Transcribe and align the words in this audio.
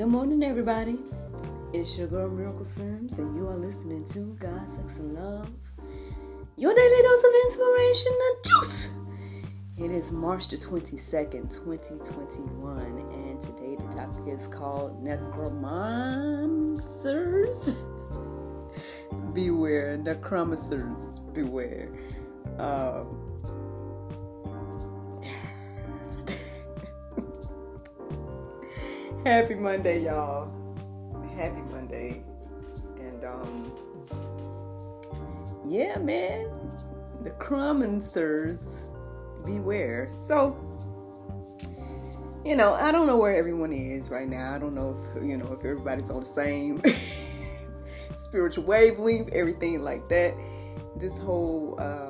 Good 0.00 0.08
morning, 0.08 0.42
everybody. 0.42 0.96
It's 1.74 1.98
your 1.98 2.08
girl 2.08 2.30
Miracle 2.30 2.64
Sims, 2.64 3.18
and 3.18 3.36
you 3.36 3.46
are 3.46 3.58
listening 3.58 4.02
to 4.04 4.34
God, 4.40 4.66
Sex, 4.66 4.98
and 4.98 5.12
Love. 5.12 5.50
Your 6.56 6.72
daily 6.72 7.02
dose 7.02 7.22
of 7.22 7.30
inspiration 7.44 8.10
and 8.10 8.36
juice. 8.46 8.94
It 9.78 9.90
is 9.90 10.10
March 10.10 10.48
the 10.48 10.56
22nd, 10.56 11.54
2021, 11.54 12.80
and 13.12 13.42
today 13.42 13.76
the 13.76 13.84
topic 13.94 14.32
is 14.32 14.48
called 14.48 15.04
Necromancers. 15.04 17.74
beware, 19.34 19.98
necromancers, 19.98 21.18
beware. 21.34 21.90
Um, 22.58 23.19
Happy 29.30 29.54
Monday, 29.54 30.02
y'all. 30.06 30.50
Happy 31.36 31.60
Monday. 31.70 32.24
And 32.98 33.24
um 33.24 33.72
yeah, 35.64 35.98
man. 35.98 36.50
The 37.22 37.30
Necromancers 37.30 38.90
beware. 39.46 40.10
So 40.18 40.58
you 42.44 42.56
know, 42.56 42.72
I 42.72 42.90
don't 42.90 43.06
know 43.06 43.18
where 43.18 43.32
everyone 43.32 43.72
is 43.72 44.10
right 44.10 44.26
now. 44.26 44.52
I 44.52 44.58
don't 44.58 44.74
know 44.74 44.98
if 45.14 45.22
you 45.22 45.36
know 45.36 45.52
if 45.52 45.64
everybody's 45.64 46.10
on 46.10 46.18
the 46.18 46.26
same 46.26 46.82
spiritual 48.16 48.64
wavelength, 48.64 49.32
everything 49.32 49.80
like 49.80 50.08
that. 50.08 50.34
This 50.96 51.20
whole 51.20 51.76
uh, 51.78 52.09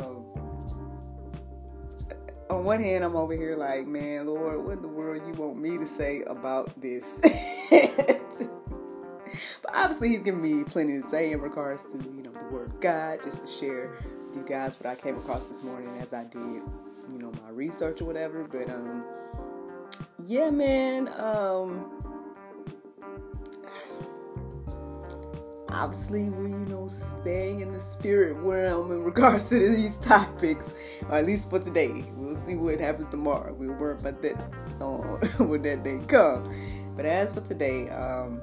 on 2.60 2.66
one 2.66 2.82
hand, 2.82 3.02
I'm 3.02 3.16
over 3.16 3.32
here 3.32 3.56
like, 3.56 3.86
man, 3.86 4.26
Lord, 4.26 4.62
what 4.62 4.72
in 4.72 4.82
the 4.82 4.88
world 4.88 5.18
you 5.26 5.32
want 5.32 5.58
me 5.58 5.78
to 5.78 5.86
say 5.86 6.22
about 6.26 6.78
this? 6.78 7.18
but 9.62 9.74
obviously, 9.74 10.10
He's 10.10 10.22
giving 10.22 10.42
me 10.42 10.64
plenty 10.64 11.00
to 11.00 11.08
say 11.08 11.32
in 11.32 11.40
regards 11.40 11.84
to, 11.84 11.96
you 11.96 12.22
know, 12.22 12.32
the 12.32 12.44
Word 12.50 12.74
of 12.74 12.80
God, 12.80 13.22
just 13.22 13.40
to 13.40 13.48
share 13.48 13.92
with 14.26 14.36
you 14.36 14.42
guys 14.42 14.78
what 14.78 14.90
I 14.90 14.94
came 14.94 15.16
across 15.16 15.48
this 15.48 15.64
morning 15.64 15.88
as 16.00 16.12
I 16.12 16.24
did, 16.24 16.62
you 17.10 17.18
know, 17.18 17.32
my 17.42 17.48
research 17.50 18.02
or 18.02 18.04
whatever. 18.04 18.44
But, 18.44 18.68
um, 18.68 19.04
yeah, 20.22 20.50
man, 20.50 21.08
um, 21.16 21.90
obviously 25.72 26.30
we're 26.30 26.48
you 26.48 26.66
know 26.66 26.86
staying 26.86 27.60
in 27.60 27.72
the 27.72 27.80
spirit 27.80 28.34
realm 28.36 28.90
in 28.92 29.02
regards 29.04 29.48
to 29.50 29.58
these 29.58 29.96
topics 29.98 30.74
or 31.08 31.16
at 31.16 31.26
least 31.26 31.50
for 31.50 31.58
today. 31.58 32.04
We'll 32.16 32.36
see 32.36 32.56
what 32.56 32.80
happens 32.80 33.08
tomorrow. 33.08 33.52
We'll 33.52 33.74
worry 33.74 33.98
about 33.98 34.22
that 34.22 34.36
uh, 34.80 35.44
when 35.44 35.62
that 35.62 35.82
day 35.84 36.00
comes. 36.08 36.48
But 36.96 37.06
as 37.06 37.32
for 37.32 37.40
today 37.40 37.88
um 37.90 38.40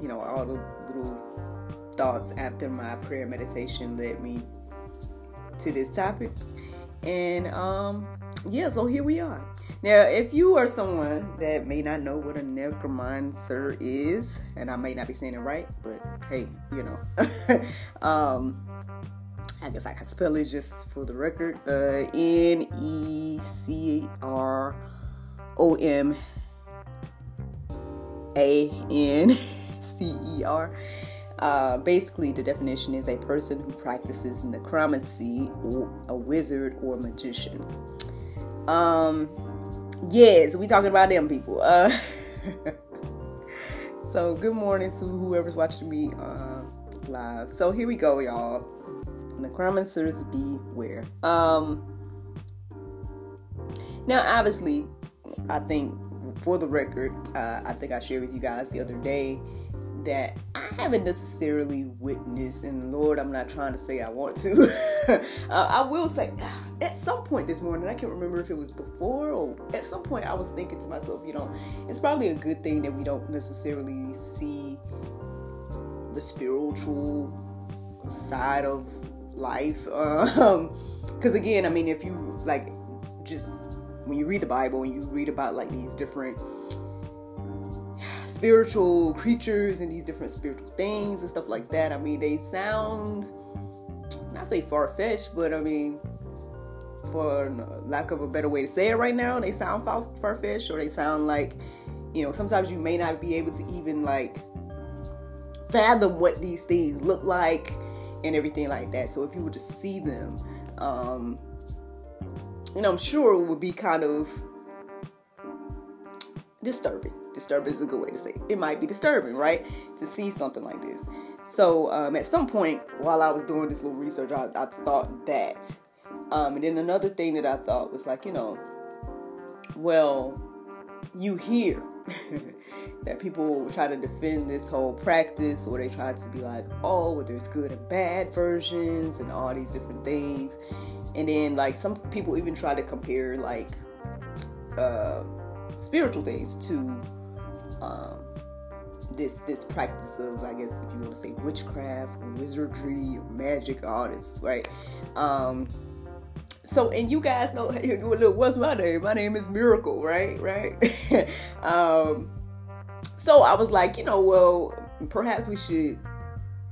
you 0.00 0.08
know 0.08 0.20
all 0.20 0.44
the 0.44 0.60
little 0.92 1.18
thoughts 1.96 2.32
after 2.36 2.68
my 2.68 2.96
prayer 2.96 3.26
meditation 3.26 3.96
led 3.96 4.20
me 4.20 4.42
to 5.58 5.72
this 5.72 5.92
topic. 5.92 6.30
And 7.02 7.48
um 7.48 8.06
yeah 8.48 8.68
so 8.68 8.86
here 8.86 9.02
we 9.02 9.20
are 9.20 9.44
now, 9.82 10.02
if 10.02 10.32
you 10.32 10.56
are 10.56 10.66
someone 10.66 11.36
that 11.38 11.66
may 11.66 11.82
not 11.82 12.00
know 12.00 12.16
what 12.16 12.36
a 12.36 12.42
necromancer 12.42 13.76
is, 13.78 14.42
and 14.56 14.70
I 14.70 14.76
may 14.76 14.94
not 14.94 15.06
be 15.06 15.12
saying 15.12 15.34
it 15.34 15.38
right, 15.38 15.68
but 15.82 16.00
hey, 16.28 16.48
you 16.74 16.82
know, 16.82 16.98
um, 18.02 18.66
I 19.62 19.70
guess 19.70 19.86
I 19.86 19.92
can 19.92 20.06
spell 20.06 20.34
it 20.36 20.46
just 20.46 20.90
for 20.90 21.04
the 21.04 21.14
record. 21.14 21.60
Uh, 21.68 22.08
N 22.14 22.66
E 22.80 23.38
C 23.42 24.08
R 24.22 24.74
O 25.58 25.74
M 25.76 26.16
A 28.36 28.70
N 28.90 29.28
C 29.30 30.16
E 30.38 30.42
R. 30.42 30.74
Uh, 31.38 31.78
basically, 31.78 32.32
the 32.32 32.42
definition 32.42 32.94
is 32.94 33.08
a 33.08 33.16
person 33.18 33.62
who 33.62 33.72
practices 33.72 34.42
necromancy, 34.42 35.50
or 35.62 35.92
a 36.08 36.16
wizard 36.16 36.78
or 36.82 36.96
magician. 36.96 37.62
Um, 38.68 39.28
yes, 40.10 40.56
we 40.56 40.66
talking 40.66 40.88
about 40.88 41.08
them 41.08 41.28
people. 41.28 41.60
Uh, 41.60 41.88
so 44.10 44.34
good 44.34 44.54
morning 44.54 44.90
to 44.98 45.06
whoever's 45.06 45.54
watching 45.54 45.88
me 45.88 46.10
uh, 46.18 46.62
live. 47.08 47.48
So 47.48 47.70
here 47.70 47.86
we 47.86 47.96
go, 47.96 48.18
y'all. 48.18 48.66
The 49.30 49.48
necromancers 49.48 50.24
beware. 50.24 51.04
Um, 51.22 51.92
now, 54.06 54.22
obviously, 54.26 54.86
I 55.48 55.60
think 55.60 55.96
for 56.42 56.58
the 56.58 56.66
record, 56.66 57.12
uh, 57.36 57.60
I 57.64 57.72
think 57.72 57.92
I 57.92 58.00
shared 58.00 58.22
with 58.22 58.34
you 58.34 58.40
guys 58.40 58.70
the 58.70 58.80
other 58.80 58.96
day 58.96 59.38
that 60.06 60.36
I 60.54 60.62
haven't 60.80 61.04
necessarily 61.04 61.84
witnessed, 61.98 62.64
and 62.64 62.92
Lord, 62.92 63.18
I'm 63.18 63.30
not 63.30 63.48
trying 63.48 63.72
to 63.72 63.78
say 63.78 64.00
I 64.00 64.08
want 64.08 64.36
to. 64.36 64.68
uh, 65.50 65.68
I 65.70 65.82
will 65.82 66.08
say, 66.08 66.32
at 66.80 66.96
some 66.96 67.22
point 67.22 67.46
this 67.46 67.60
morning, 67.60 67.88
I 67.88 67.94
can't 67.94 68.12
remember 68.12 68.40
if 68.40 68.50
it 68.50 68.56
was 68.56 68.70
before 68.70 69.30
or 69.30 69.56
at 69.74 69.84
some 69.84 70.02
point, 70.02 70.24
I 70.24 70.32
was 70.32 70.52
thinking 70.52 70.78
to 70.78 70.88
myself, 70.88 71.22
you 71.26 71.32
know, 71.32 71.52
it's 71.88 71.98
probably 71.98 72.28
a 72.28 72.34
good 72.34 72.62
thing 72.62 72.82
that 72.82 72.92
we 72.92 73.04
don't 73.04 73.28
necessarily 73.28 74.14
see 74.14 74.78
the 76.14 76.20
spiritual 76.20 77.32
side 78.08 78.64
of 78.64 78.88
life. 79.34 79.84
Because, 79.84 80.38
um, 80.38 81.34
again, 81.34 81.66
I 81.66 81.68
mean, 81.68 81.88
if 81.88 82.04
you 82.04 82.12
like 82.44 82.68
just 83.24 83.52
when 84.04 84.18
you 84.18 84.26
read 84.26 84.40
the 84.40 84.46
Bible 84.46 84.84
and 84.84 84.94
you 84.94 85.02
read 85.02 85.28
about 85.28 85.54
like 85.54 85.70
these 85.70 85.94
different 85.94 86.38
spiritual 88.36 89.14
creatures 89.14 89.80
and 89.80 89.90
these 89.90 90.04
different 90.04 90.30
spiritual 90.30 90.68
things 90.76 91.22
and 91.22 91.30
stuff 91.30 91.48
like 91.48 91.68
that. 91.68 91.90
I 91.90 91.96
mean, 91.96 92.20
they 92.20 92.36
sound 92.42 93.26
not 94.34 94.46
say 94.46 94.60
far 94.60 94.88
fetched, 94.88 95.34
but 95.34 95.54
I 95.54 95.60
mean, 95.60 95.98
for 97.10 97.50
lack 97.86 98.10
of 98.10 98.20
a 98.20 98.28
better 98.28 98.50
way 98.50 98.60
to 98.60 98.68
say 98.68 98.88
it 98.88 98.96
right 98.96 99.14
now, 99.14 99.40
they 99.40 99.52
sound 99.52 99.84
far 99.86 100.34
fetched 100.34 100.70
or 100.70 100.78
they 100.78 100.88
sound 100.88 101.26
like, 101.26 101.54
you 102.12 102.22
know, 102.22 102.30
sometimes 102.30 102.70
you 102.70 102.78
may 102.78 102.98
not 102.98 103.22
be 103.22 103.34
able 103.36 103.52
to 103.52 103.64
even 103.72 104.02
like 104.02 104.36
fathom 105.70 106.20
what 106.20 106.42
these 106.42 106.64
things 106.64 107.00
look 107.00 107.24
like 107.24 107.72
and 108.22 108.36
everything 108.36 108.68
like 108.68 108.90
that. 108.90 109.14
So 109.14 109.24
if 109.24 109.34
you 109.34 109.40
were 109.40 109.50
to 109.50 109.58
see 109.58 109.98
them, 109.98 110.38
um, 110.76 111.38
know, 112.82 112.90
I'm 112.90 112.98
sure 112.98 113.40
it 113.40 113.46
would 113.46 113.60
be 113.60 113.72
kind 113.72 114.04
of 114.04 114.28
disturbing 116.62 117.14
disturbing 117.36 117.72
is 117.72 117.82
a 117.82 117.86
good 117.86 118.00
way 118.00 118.10
to 118.10 118.18
say 118.18 118.30
it. 118.30 118.42
It 118.48 118.58
might 118.58 118.80
be 118.80 118.86
disturbing, 118.86 119.36
right? 119.36 119.64
To 119.98 120.06
see 120.06 120.30
something 120.30 120.64
like 120.64 120.82
this. 120.82 121.06
So 121.46 121.92
um, 121.92 122.16
at 122.16 122.26
some 122.26 122.48
point 122.48 122.82
while 122.98 123.22
I 123.22 123.30
was 123.30 123.44
doing 123.44 123.68
this 123.68 123.84
little 123.84 123.98
research, 123.98 124.32
I, 124.32 124.48
I 124.56 124.66
thought 124.66 125.26
that. 125.26 125.72
Um, 126.32 126.56
and 126.56 126.64
then 126.64 126.78
another 126.78 127.08
thing 127.08 127.34
that 127.34 127.46
I 127.46 127.56
thought 127.56 127.92
was 127.92 128.06
like, 128.06 128.24
you 128.24 128.32
know, 128.32 128.58
well, 129.76 130.40
you 131.16 131.36
hear 131.36 131.82
that 133.04 133.20
people 133.20 133.70
try 133.70 133.86
to 133.86 133.96
defend 133.96 134.50
this 134.50 134.68
whole 134.68 134.94
practice 134.94 135.66
or 135.66 135.78
they 135.78 135.88
try 135.88 136.12
to 136.12 136.28
be 136.30 136.38
like, 136.38 136.64
oh, 136.82 137.12
well, 137.12 137.24
there's 137.24 137.48
good 137.48 137.70
and 137.70 137.88
bad 137.88 138.30
versions 138.34 139.20
and 139.20 139.30
all 139.30 139.54
these 139.54 139.72
different 139.72 140.04
things. 140.04 140.58
And 141.14 141.28
then, 141.28 141.56
like, 141.56 141.76
some 141.76 141.96
people 142.10 142.36
even 142.36 142.54
try 142.54 142.74
to 142.74 142.82
compare, 142.82 143.36
like, 143.36 143.68
uh, 144.76 145.22
spiritual 145.78 146.22
things 146.22 146.56
to 146.68 147.00
um, 147.82 148.24
this 149.16 149.40
this 149.40 149.64
practice 149.64 150.18
of 150.18 150.42
I 150.42 150.54
guess 150.54 150.82
if 150.86 150.92
you 150.92 151.00
want 151.00 151.14
to 151.14 151.20
say 151.20 151.30
witchcraft 151.42 152.18
wizardry 152.36 153.18
magic 153.30 153.84
all 153.86 154.08
this, 154.08 154.38
right? 154.42 154.68
Um, 155.14 155.66
so 156.64 156.90
and 156.90 157.10
you 157.10 157.20
guys 157.20 157.54
know 157.54 157.68
look, 158.02 158.36
what's 158.36 158.56
my 158.56 158.74
name? 158.74 159.02
My 159.02 159.14
name 159.14 159.36
is 159.36 159.48
Miracle, 159.48 160.02
right? 160.02 160.40
Right. 160.40 160.74
um, 161.62 162.30
so 163.16 163.42
I 163.42 163.54
was 163.54 163.70
like, 163.70 163.96
you 163.96 164.04
know, 164.04 164.20
well, 164.20 164.74
perhaps 165.08 165.48
we 165.48 165.56
should 165.56 165.98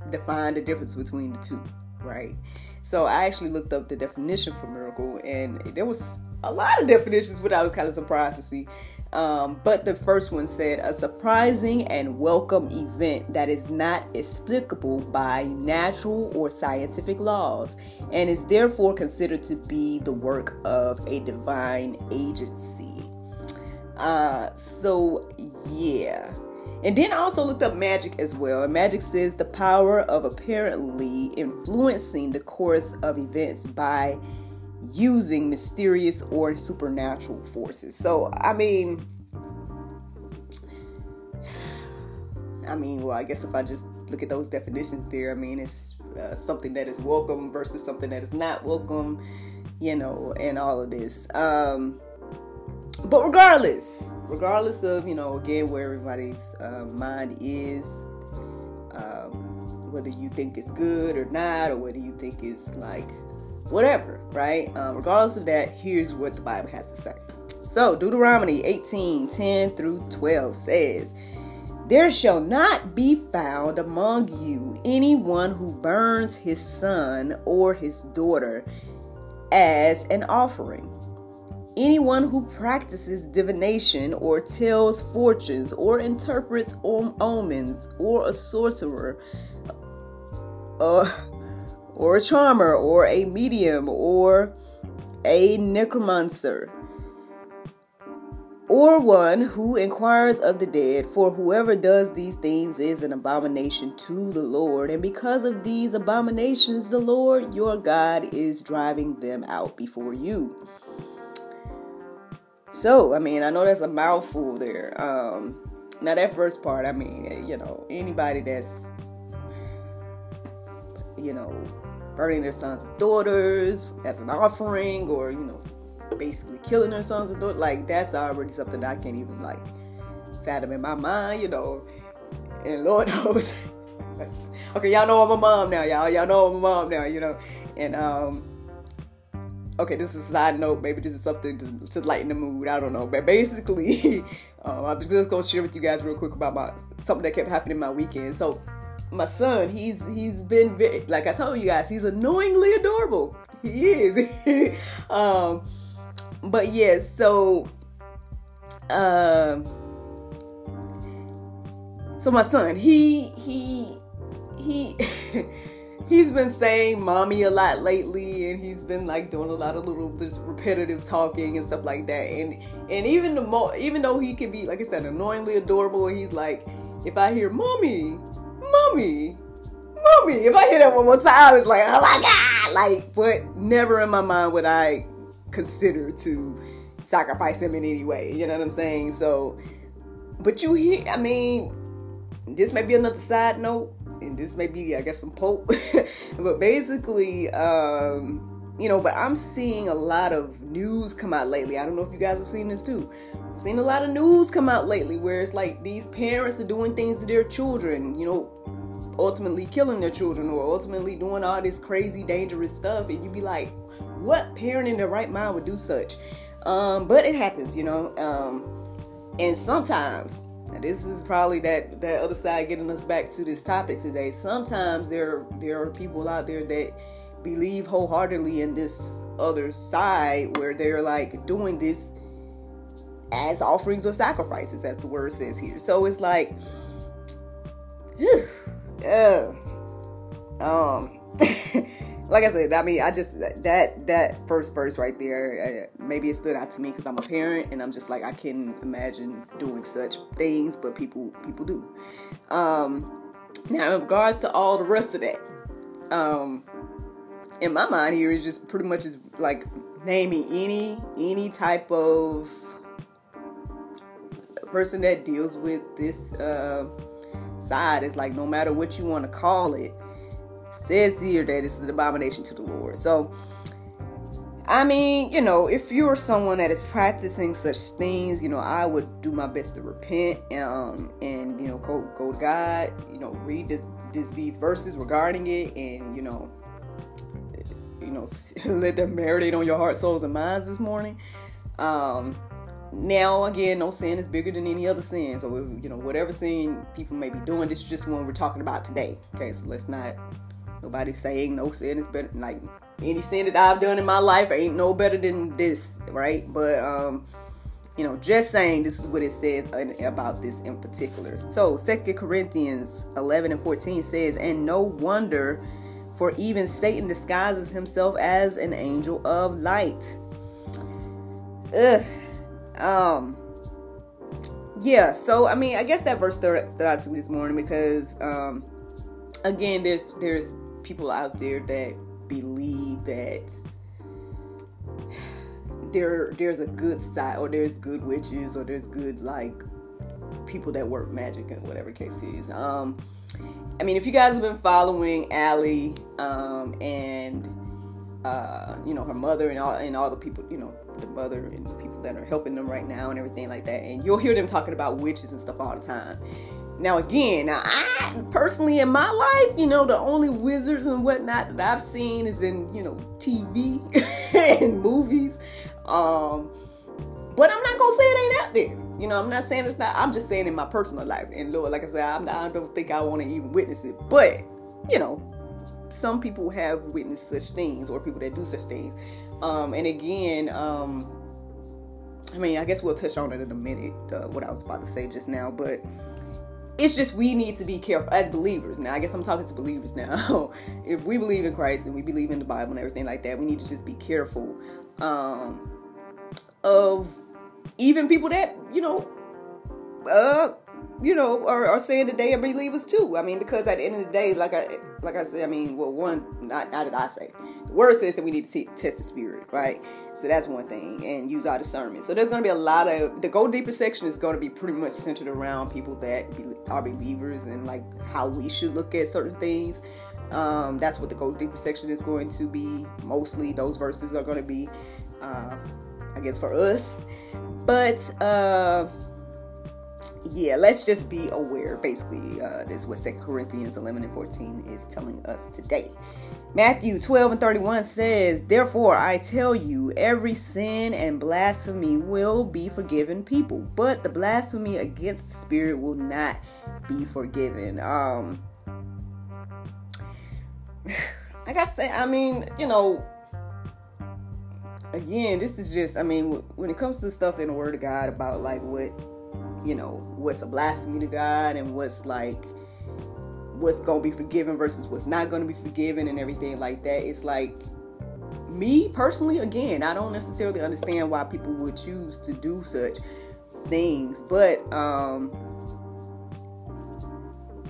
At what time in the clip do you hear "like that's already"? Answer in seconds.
127.59-128.51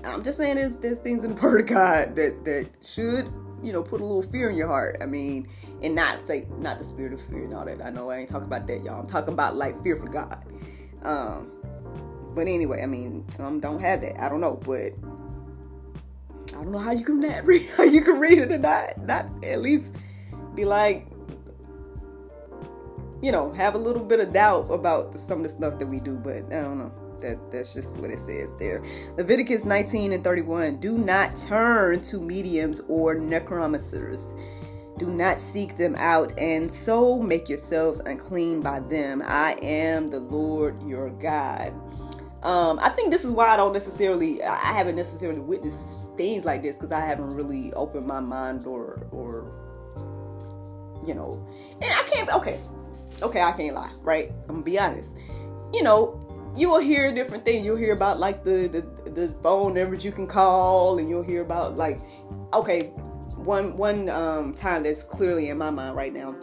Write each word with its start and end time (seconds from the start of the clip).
I'm 0.03 0.21
just 0.21 0.37
saying 0.37 0.55
there's 0.55 0.77
there's 0.77 0.99
things 0.99 1.23
in 1.23 1.33
the 1.33 1.41
Word 1.41 1.61
of 1.61 1.67
God 1.67 2.15
that 2.15 2.45
that 2.45 2.69
should 2.83 3.25
you 3.65 3.73
know 3.73 3.81
put 3.83 3.99
a 3.99 4.05
little 4.05 4.21
fear 4.21 4.49
in 4.49 4.55
your 4.55 4.67
heart. 4.67 4.97
I 5.01 5.05
mean, 5.05 5.47
and 5.81 5.95
not 5.95 6.25
say 6.25 6.45
not 6.59 6.77
the 6.77 6.83
spirit 6.83 7.13
of 7.13 7.21
fear 7.21 7.45
and 7.45 7.53
all 7.53 7.65
that. 7.65 7.83
I 7.83 7.89
know 7.89 8.09
I 8.09 8.17
ain't 8.17 8.29
talking 8.29 8.47
about 8.47 8.67
that, 8.67 8.83
y'all. 8.83 8.99
I'm 8.99 9.07
talking 9.07 9.33
about 9.33 9.55
like 9.55 9.81
fear 9.81 9.95
for 9.95 10.07
God. 10.07 10.43
Um, 11.03 11.51
but 12.35 12.47
anyway, 12.47 12.81
I 12.81 12.85
mean, 12.85 13.25
some 13.29 13.59
don't 13.59 13.79
have 13.79 14.01
that. 14.01 14.21
I 14.21 14.29
don't 14.29 14.41
know, 14.41 14.55
but 14.55 14.91
I 16.53 16.63
don't 16.63 16.71
know 16.71 16.77
how 16.77 16.91
you 16.91 17.03
can 17.03 17.19
not 17.19 17.45
read 17.47 17.67
how 17.75 17.83
you 17.83 18.01
can 18.01 18.19
read 18.19 18.37
it 18.37 18.51
and 18.51 18.63
not 18.63 18.97
not 18.99 19.25
at 19.43 19.61
least 19.61 19.97
be 20.53 20.63
like 20.63 21.07
you 23.21 23.31
know 23.31 23.51
have 23.53 23.75
a 23.75 23.79
little 23.79 24.03
bit 24.03 24.19
of 24.19 24.31
doubt 24.31 24.69
about 24.69 25.13
some 25.19 25.39
of 25.39 25.43
the 25.43 25.49
stuff 25.49 25.79
that 25.79 25.87
we 25.87 25.99
do. 25.99 26.15
But 26.15 26.45
I 26.45 26.61
don't 26.61 26.77
know. 26.77 27.04
That 27.21 27.51
that's 27.51 27.73
just 27.73 27.99
what 27.99 28.09
it 28.11 28.19
says 28.19 28.55
there. 28.57 28.83
Leviticus 29.17 29.65
19 29.65 30.13
and 30.13 30.23
31. 30.23 30.77
Do 30.77 30.97
not 30.97 31.35
turn 31.35 31.99
to 32.01 32.19
mediums 32.19 32.81
or 32.87 33.15
necromancers 33.15 34.35
do 34.97 35.07
not 35.07 35.39
seek 35.39 35.75
them 35.75 35.95
out, 35.97 36.37
and 36.39 36.71
so 36.71 37.19
make 37.21 37.49
yourselves 37.49 37.99
unclean 38.01 38.61
by 38.61 38.79
them. 38.79 39.21
I 39.25 39.57
am 39.61 40.09
the 40.09 40.19
Lord 40.19 40.81
your 40.83 41.09
God. 41.09 41.73
Um, 42.43 42.79
I 42.79 42.89
think 42.89 43.11
this 43.11 43.25
is 43.25 43.31
why 43.31 43.49
I 43.49 43.57
don't 43.57 43.73
necessarily, 43.73 44.41
I 44.43 44.55
haven't 44.55 44.95
necessarily 44.95 45.41
witnessed 45.41 46.15
things 46.15 46.45
like 46.45 46.61
this 46.61 46.77
because 46.77 46.91
I 46.91 46.99
haven't 46.99 47.33
really 47.33 47.73
opened 47.73 48.05
my 48.05 48.19
mind 48.19 48.65
or, 48.65 49.05
or, 49.11 49.51
you 51.05 51.13
know, 51.13 51.45
and 51.81 51.91
I 51.91 52.03
can't, 52.03 52.31
okay, 52.35 52.61
okay, 53.21 53.41
I 53.41 53.51
can't 53.51 53.75
lie, 53.75 53.91
right? 54.01 54.31
I'm 54.43 54.55
gonna 54.55 54.61
be 54.61 54.79
honest. 54.79 55.17
You 55.73 55.83
know, 55.83 56.24
you 56.55 56.69
will 56.69 56.79
hear 56.79 57.09
a 57.09 57.13
different 57.13 57.43
things. 57.45 57.65
You'll 57.65 57.75
hear 57.75 57.93
about 57.93 58.19
like 58.19 58.43
the, 58.43 58.67
the, 58.67 59.11
the 59.11 59.27
phone 59.41 59.73
numbers 59.73 60.05
you 60.05 60.11
can 60.11 60.27
call, 60.27 60.97
and 60.97 61.09
you'll 61.09 61.23
hear 61.23 61.41
about 61.41 61.75
like, 61.75 61.99
okay, 62.53 62.87
one 63.37 63.75
one 63.75 64.09
um, 64.09 64.53
time 64.53 64.83
that's 64.83 65.03
clearly 65.03 65.49
in 65.49 65.57
my 65.57 65.69
mind 65.69 65.95
right 65.95 66.13
now. 66.13 66.35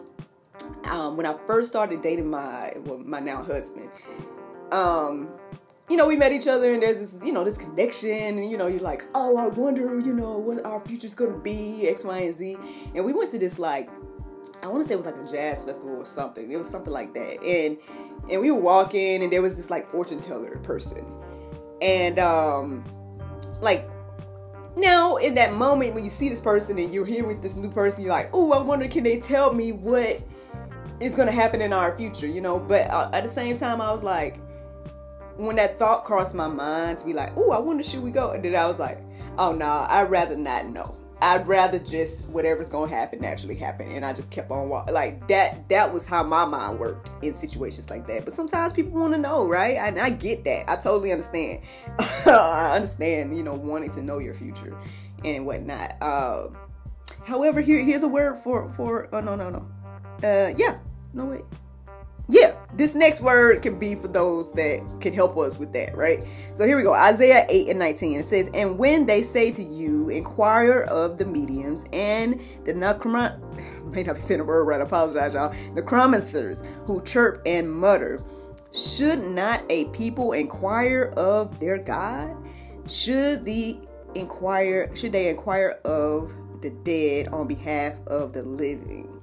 Um, 0.84 1.16
when 1.16 1.26
I 1.26 1.36
first 1.46 1.70
started 1.70 2.00
dating 2.00 2.30
my 2.30 2.72
well, 2.84 2.98
my 2.98 3.20
now 3.20 3.42
husband, 3.42 3.88
um, 4.70 5.38
you 5.88 5.96
know, 5.96 6.06
we 6.06 6.16
met 6.16 6.32
each 6.32 6.48
other 6.48 6.72
and 6.72 6.82
there's 6.82 7.12
this, 7.12 7.24
you 7.24 7.32
know, 7.32 7.44
this 7.44 7.58
connection, 7.58 8.38
and 8.38 8.50
you 8.50 8.56
know, 8.56 8.66
you're 8.66 8.80
like, 8.80 9.04
oh, 9.14 9.36
I 9.36 9.46
wonder, 9.48 9.98
you 9.98 10.12
know, 10.12 10.38
what 10.38 10.64
our 10.64 10.84
future's 10.84 11.14
gonna 11.14 11.38
be, 11.38 11.88
X, 11.88 12.04
Y, 12.04 12.18
and 12.18 12.34
Z. 12.34 12.56
And 12.94 13.04
we 13.04 13.12
went 13.12 13.30
to 13.30 13.38
this 13.38 13.58
like, 13.58 13.90
I 14.62 14.68
want 14.68 14.82
to 14.82 14.88
say 14.88 14.94
it 14.94 14.96
was 14.96 15.06
like 15.06 15.16
a 15.16 15.26
jazz 15.26 15.64
festival 15.64 15.96
or 15.96 16.04
something. 16.04 16.50
It 16.50 16.56
was 16.56 16.68
something 16.68 16.92
like 16.92 17.14
that, 17.14 17.42
and 17.42 17.78
and 18.30 18.40
we 18.40 18.50
were 18.50 18.60
walking, 18.60 19.22
and 19.22 19.32
there 19.32 19.42
was 19.42 19.56
this 19.56 19.70
like 19.70 19.90
fortune 19.90 20.20
teller 20.20 20.58
person, 20.58 21.04
and 21.80 22.18
um, 22.18 22.84
like 23.60 23.88
now, 24.76 25.16
in 25.16 25.34
that 25.34 25.52
moment 25.52 25.94
when 25.94 26.04
you 26.04 26.10
see 26.10 26.28
this 26.28 26.40
person 26.40 26.78
and 26.78 26.94
you're 26.94 27.04
here 27.04 27.26
with 27.26 27.42
this 27.42 27.56
new 27.56 27.70
person, 27.70 28.02
you're 28.02 28.12
like, 28.12 28.30
oh, 28.32 28.52
I 28.52 28.62
wonder, 28.62 28.88
can 28.88 29.04
they 29.04 29.18
tell 29.18 29.52
me 29.52 29.72
what 29.72 30.22
is 31.00 31.14
going 31.14 31.26
to 31.26 31.34
happen 31.34 31.60
in 31.60 31.72
our 31.72 31.94
future, 31.94 32.26
you 32.26 32.40
know? 32.40 32.58
But 32.58 32.90
uh, 32.90 33.10
at 33.12 33.22
the 33.22 33.30
same 33.30 33.56
time, 33.56 33.80
I 33.80 33.92
was 33.92 34.02
like, 34.02 34.40
when 35.36 35.56
that 35.56 35.78
thought 35.78 36.04
crossed 36.04 36.34
my 36.34 36.48
mind 36.48 36.98
to 36.98 37.04
be 37.04 37.12
like, 37.12 37.32
oh, 37.36 37.50
I 37.50 37.58
wonder, 37.58 37.82
should 37.82 38.02
we 38.02 38.10
go? 38.10 38.30
And 38.30 38.42
then 38.42 38.56
I 38.56 38.66
was 38.66 38.78
like, 38.78 39.00
oh, 39.36 39.52
no, 39.52 39.66
nah, 39.66 39.86
I'd 39.90 40.10
rather 40.10 40.36
not 40.36 40.66
know. 40.66 40.96
I'd 41.22 41.46
rather 41.46 41.78
just 41.78 42.28
whatever's 42.28 42.68
gonna 42.68 42.90
happen 42.90 43.20
naturally 43.20 43.54
happen, 43.54 43.90
and 43.92 44.04
I 44.04 44.12
just 44.12 44.32
kept 44.32 44.50
on 44.50 44.68
walking. 44.68 44.92
Like 44.92 45.28
that. 45.28 45.68
That 45.68 45.92
was 45.92 46.04
how 46.04 46.24
my 46.24 46.44
mind 46.44 46.80
worked 46.80 47.12
in 47.22 47.32
situations 47.32 47.88
like 47.90 48.06
that. 48.08 48.24
But 48.24 48.34
sometimes 48.34 48.72
people 48.72 49.00
want 49.00 49.14
to 49.14 49.18
know, 49.18 49.46
right? 49.48 49.76
And 49.76 50.00
I, 50.00 50.10
get 50.10 50.42
that. 50.44 50.68
I 50.68 50.74
totally 50.76 51.12
understand. 51.12 51.60
I 52.26 52.72
understand, 52.74 53.36
you 53.36 53.44
know, 53.44 53.54
wanting 53.54 53.90
to 53.90 54.02
know 54.02 54.18
your 54.18 54.34
future 54.34 54.76
and 55.24 55.46
whatnot. 55.46 55.96
Uh, 56.00 56.48
however, 57.24 57.60
here 57.60 57.80
here's 57.80 58.02
a 58.02 58.08
word 58.08 58.36
for 58.36 58.68
for. 58.70 59.08
Oh 59.14 59.20
no 59.20 59.36
no 59.36 59.50
no. 59.50 59.66
Uh, 60.22 60.52
yeah. 60.56 60.80
No 61.14 61.26
wait 61.26 61.44
yeah, 62.28 62.54
this 62.74 62.94
next 62.94 63.20
word 63.20 63.62
can 63.62 63.78
be 63.78 63.94
for 63.94 64.08
those 64.08 64.52
that 64.52 64.80
can 65.00 65.12
help 65.12 65.36
us 65.36 65.58
with 65.58 65.72
that, 65.74 65.94
right? 65.96 66.20
So 66.54 66.64
here 66.64 66.76
we 66.76 66.82
go 66.82 66.94
Isaiah 66.94 67.44
8 67.48 67.68
and 67.68 67.78
19. 67.78 68.20
It 68.20 68.24
says, 68.24 68.50
And 68.54 68.78
when 68.78 69.06
they 69.06 69.22
say 69.22 69.50
to 69.50 69.62
you, 69.62 70.08
inquire 70.08 70.82
of 70.82 71.18
the 71.18 71.26
mediums 71.26 71.86
and 71.92 72.40
the 72.64 72.72
necromant, 72.72 73.40
may 73.92 74.02
not 74.02 74.14
be 74.14 74.20
saying 74.20 74.38
the 74.38 74.44
word 74.44 74.64
right, 74.64 74.80
I 74.80 74.84
apologize, 74.84 75.34
y'all. 75.34 75.54
Necromancers 75.74 76.62
who 76.86 77.02
chirp 77.02 77.42
and 77.44 77.70
mutter, 77.70 78.20
should 78.72 79.22
not 79.22 79.62
a 79.68 79.84
people 79.86 80.32
inquire 80.32 81.12
of 81.16 81.58
their 81.58 81.76
God? 81.76 82.34
Should 82.88 83.44
the 83.44 83.78
inquire 84.14 84.94
should 84.94 85.12
they 85.12 85.28
inquire 85.28 85.78
of 85.84 86.34
the 86.60 86.70
dead 86.70 87.28
on 87.28 87.46
behalf 87.46 87.98
of 88.06 88.32
the 88.32 88.42
living? 88.42 89.20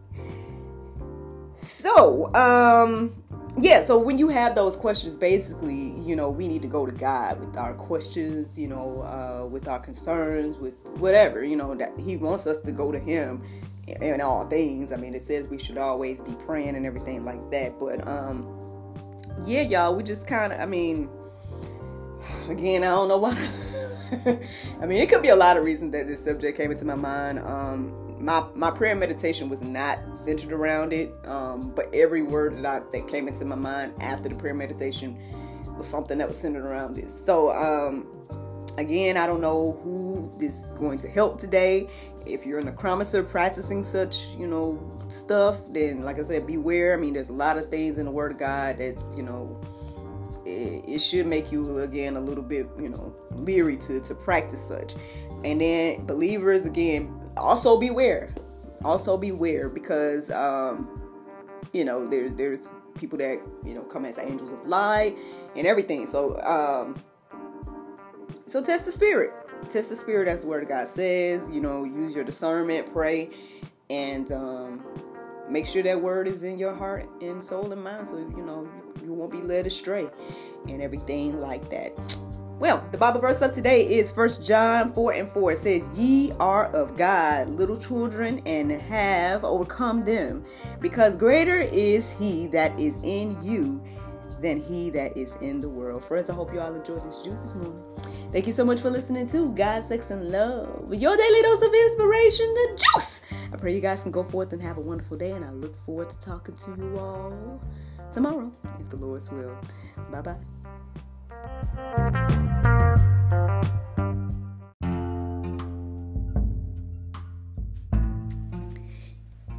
So, 1.56 2.34
um, 2.36 3.12
yeah, 3.58 3.82
so 3.82 3.98
when 3.98 4.18
you 4.18 4.30
have 4.30 4.56
those 4.56 4.76
questions, 4.76 5.18
basically, 5.18 6.00
you 6.02 6.16
know, 6.16 6.30
we 6.30 6.48
need 6.48 6.62
to 6.62 6.68
go 6.68 6.86
to 6.86 6.92
God 6.92 7.40
with 7.40 7.58
our 7.58 7.74
questions, 7.74 8.58
you 8.58 8.68
know, 8.68 9.02
uh, 9.02 9.46
with 9.46 9.68
our 9.68 9.80
concerns, 9.80 10.58
with 10.58 10.78
whatever, 10.98 11.44
you 11.44 11.56
know, 11.56 11.76
that 11.76 11.92
He 12.00 12.16
wants 12.18 12.48
us 12.48 12.60
to 12.60 12.72
go 12.72 12.92
to 12.92 13.00
Him 13.00 13.44
in 13.88 14.22
all 14.22 14.46
things. 14.46 14.92
I 14.92 14.98
mean, 14.98 15.14
it 15.14 15.22
says 15.22 15.48
we 15.48 15.58
should 15.58 15.78
always 15.78 16.22
be 16.22 16.34
praying 16.34 16.76
and 16.76 16.86
everything 16.86 17.26
like 17.26 17.50
that. 17.52 17.80
But 17.80 18.08
um, 18.08 18.60
yeah, 19.46 19.62
y'all, 19.62 19.96
we 19.96 20.04
just 20.04 20.28
kind 20.28 20.54
of, 20.54 20.60
I 20.60 20.66
mean, 20.66 21.10
again, 22.50 22.84
I 22.84 22.88
don't 22.88 23.08
know 23.08 23.18
why. 23.18 23.32
I 24.82 24.86
mean, 24.86 25.02
it 25.02 25.10
could 25.10 25.22
be 25.22 25.30
a 25.30 25.36
lot 25.36 25.58
of 25.58 25.64
reasons 25.64 25.92
that 25.94 26.08
this 26.08 26.24
subject 26.24 26.58
came 26.58 26.72
into 26.72 26.86
my 26.86 26.96
mind. 26.96 27.40
Um, 27.40 27.99
my 28.20 28.46
my 28.54 28.72
prayer 28.72 28.96
meditation 28.96 29.50
was 29.50 29.62
not 29.62 30.18
centered 30.18 30.52
around 30.52 30.94
it, 30.94 31.14
um, 31.26 31.72
but 31.76 31.94
every 31.94 32.22
word 32.22 32.58
that 32.58 32.66
I, 32.66 32.80
that 32.92 33.08
came 33.08 33.28
into 33.28 33.46
my 33.46 33.56
mind 33.56 33.94
after 34.02 34.30
the 34.30 34.36
prayer 34.36 34.54
meditation 34.54 35.18
was 35.78 35.88
something 35.88 36.18
that 36.18 36.28
was 36.28 36.38
centered 36.38 36.66
around 36.66 36.96
this. 36.96 37.14
So 37.14 37.52
um, 37.52 38.08
again, 38.78 39.18
I 39.18 39.26
don't 39.26 39.42
know 39.42 39.80
who 39.84 40.32
this 40.38 40.70
is 40.70 40.74
going 40.74 41.00
to 41.00 41.08
help 41.08 41.40
today. 41.40 41.88
If 42.26 42.46
you're 42.46 42.60
an 42.60 42.66
necromancer 42.66 43.24
practicing 43.24 43.82
such, 43.82 44.36
you 44.36 44.46
know, 44.46 44.80
stuff, 45.08 45.60
then 45.72 46.04
like 46.04 46.20
I 46.20 46.24
said, 46.24 46.46
beware. 46.46 46.94
I 46.94 46.98
mean, 46.98 47.14
there's 47.14 47.30
a 47.30 47.34
lot 47.34 47.58
of 47.58 47.70
things 47.70 47.98
in 47.98 48.06
the 48.06 48.12
Word 48.12 48.34
of 48.34 48.38
God 48.38 48.78
that 48.78 49.02
you 49.16 49.24
know 49.24 49.62
it, 50.46 50.84
it 50.88 51.00
should 51.00 51.26
make 51.26 51.52
you 51.52 51.80
again 51.80 52.18
a 52.18 52.22
little 52.22 52.44
bit, 52.44 52.68
you 52.78 52.90
know, 52.90 53.16
leery 53.32 53.78
to 53.78 54.00
to 54.02 54.16
practice 54.16 54.68
such. 54.68 54.96
And 55.44 55.62
then 55.62 56.06
believers 56.06 56.66
again 56.66 57.19
also 57.40 57.80
beware. 57.80 58.30
Also 58.84 59.18
beware 59.18 59.68
because 59.68 60.30
um, 60.32 61.02
you 61.74 61.84
know 61.84 62.08
there's 62.08 62.34
there's 62.34 62.70
people 62.96 63.18
that 63.18 63.42
you 63.66 63.74
know 63.74 63.82
come 63.82 64.06
as 64.06 64.18
angels 64.18 64.52
of 64.52 64.66
light 64.66 65.18
and 65.56 65.68
everything. 65.68 66.06
So 66.06 66.42
um, 66.44 67.04
so 68.46 68.62
test 68.62 68.86
the 68.86 68.92
spirit. 68.92 69.34
Test 69.68 69.90
the 69.90 69.96
spirit 69.96 70.30
as 70.30 70.42
the 70.42 70.48
word 70.48 70.64
of 70.64 70.70
God 70.70 70.88
says. 70.88 71.52
You 71.52 71.60
know, 71.60 71.84
use 71.84 72.16
your 72.16 72.24
discernment, 72.24 72.92
pray, 72.92 73.30
and 73.90 74.32
um, 74.32 74.84
make 75.50 75.66
sure 75.66 75.84
that 75.84 76.00
word 76.00 76.28
is 76.28 76.44
in 76.44 76.58
your 76.58 76.74
heart 76.74 77.10
and 77.22 77.44
soul 77.44 77.72
and 77.74 77.84
mind, 77.84 78.08
so 78.08 78.18
you 78.18 78.44
know 78.44 78.70
you 79.04 79.14
won't 79.14 79.32
be 79.32 79.42
led 79.42 79.68
astray 79.68 80.08
and 80.68 80.82
everything 80.82 81.40
like 81.40 81.70
that. 81.70 81.94
Well, 82.60 82.86
the 82.92 82.98
Bible 82.98 83.22
verse 83.22 83.42
of 83.42 83.54
today 83.54 83.88
is 83.88 84.12
First 84.12 84.46
John 84.46 84.92
4 84.92 85.14
and 85.14 85.30
4. 85.30 85.54
It 85.54 85.58
says, 85.60 85.90
Ye 85.98 86.34
are 86.42 86.66
of 86.76 86.98
God, 86.98 87.50
little 87.52 87.78
children, 87.78 88.42
and 88.46 88.70
have 88.70 89.46
overcome 89.46 90.02
them, 90.02 90.44
because 90.82 91.16
greater 91.16 91.62
is 91.62 92.12
he 92.12 92.48
that 92.48 92.78
is 92.78 93.00
in 93.02 93.42
you 93.42 93.82
than 94.42 94.60
he 94.60 94.90
that 94.90 95.16
is 95.16 95.36
in 95.38 95.62
the 95.62 95.70
world. 95.70 96.04
Friends, 96.04 96.30
I 96.30 96.34
hope 96.34 96.54
you 96.54 96.60
all 96.60 96.76
enjoyed 96.76 97.02
this 97.02 97.24
juice 97.24 97.44
this 97.44 97.56
morning. 97.56 97.82
Thank 98.34 98.46
you 98.46 98.54
so 98.54 98.66
much 98.66 98.82
for 98.82 98.90
listening 98.90 99.26
to 99.28 99.48
God, 99.56 99.82
Sex, 99.82 100.12
and 100.12 100.30
Love. 100.30 100.94
Your 100.94 101.16
daily 101.16 101.42
dose 101.42 101.62
of 101.62 101.74
inspiration, 101.74 102.54
the 102.54 102.84
juice. 102.94 103.22
I 103.54 103.58
pray 103.58 103.74
you 103.74 103.80
guys 103.80 104.04
can 104.04 104.12
go 104.12 104.22
forth 104.22 104.52
and 104.52 104.62
have 104.62 104.78
a 104.78 104.82
wonderful 104.82 105.16
day, 105.16 105.32
and 105.32 105.46
I 105.46 105.52
look 105.52 105.78
forward 105.86 106.10
to 106.10 106.20
talking 106.20 106.56
to 106.56 106.72
you 106.72 107.00
all 107.00 107.62
tomorrow, 108.12 108.52
if 108.82 108.90
the 108.90 108.98
Lord's 108.98 109.32
will. 109.32 109.58
Bye 110.12 110.22
bye. 110.22 110.36